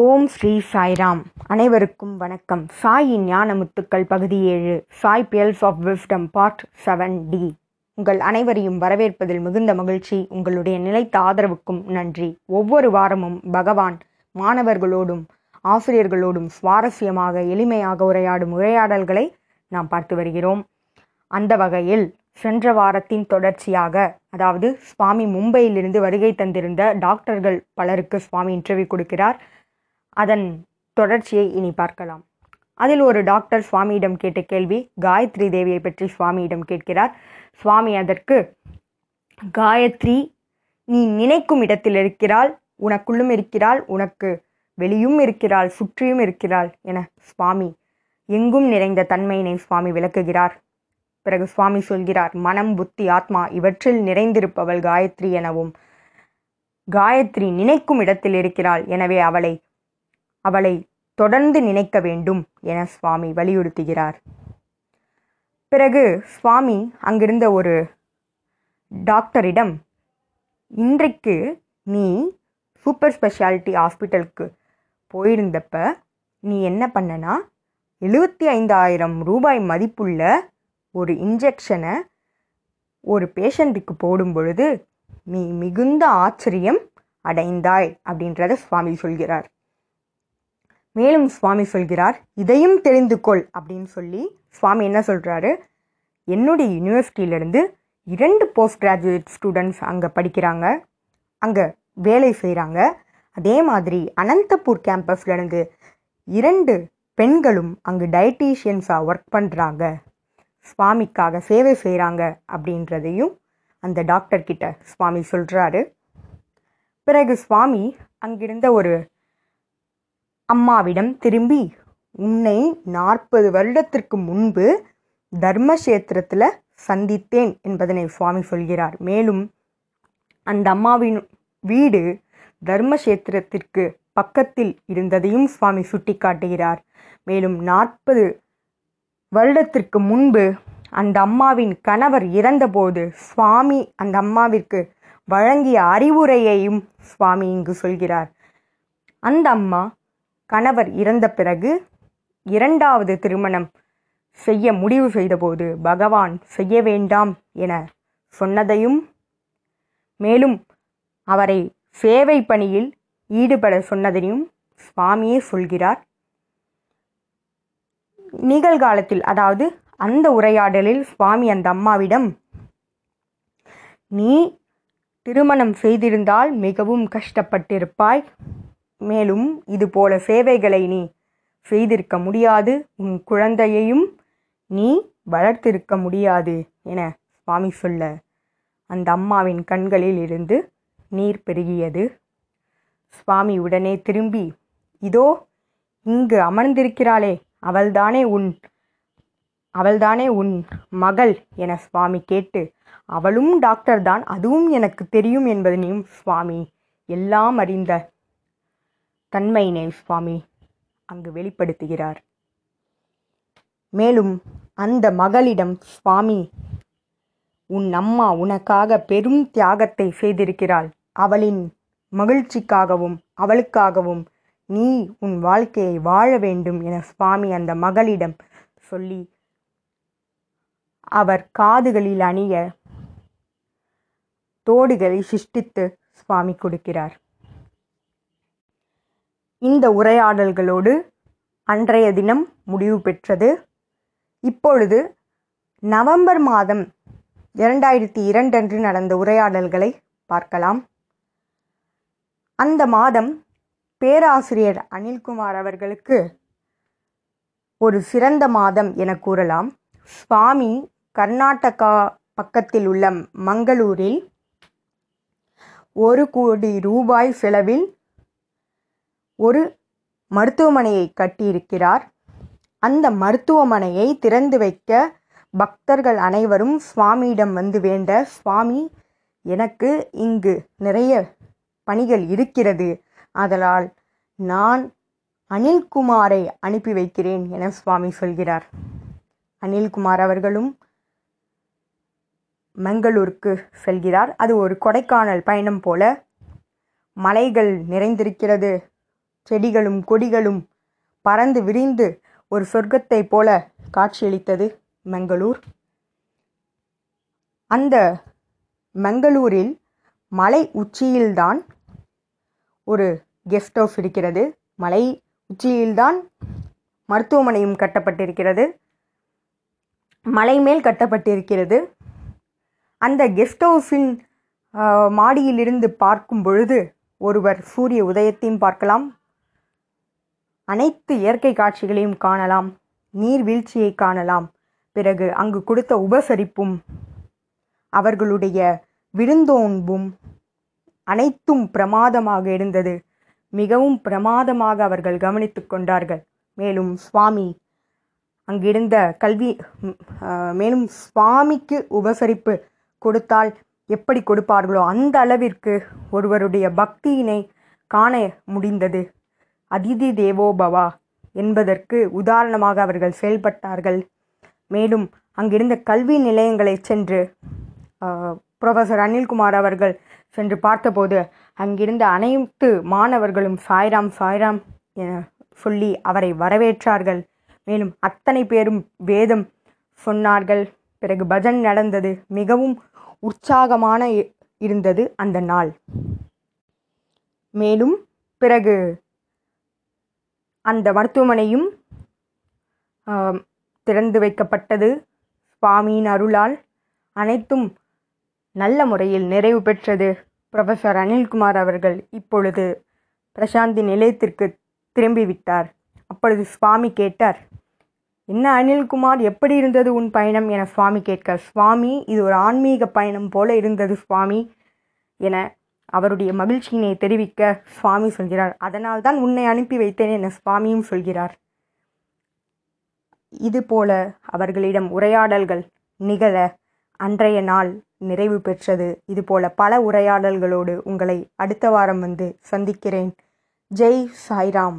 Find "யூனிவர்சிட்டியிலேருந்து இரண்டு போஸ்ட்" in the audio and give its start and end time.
96.76-98.82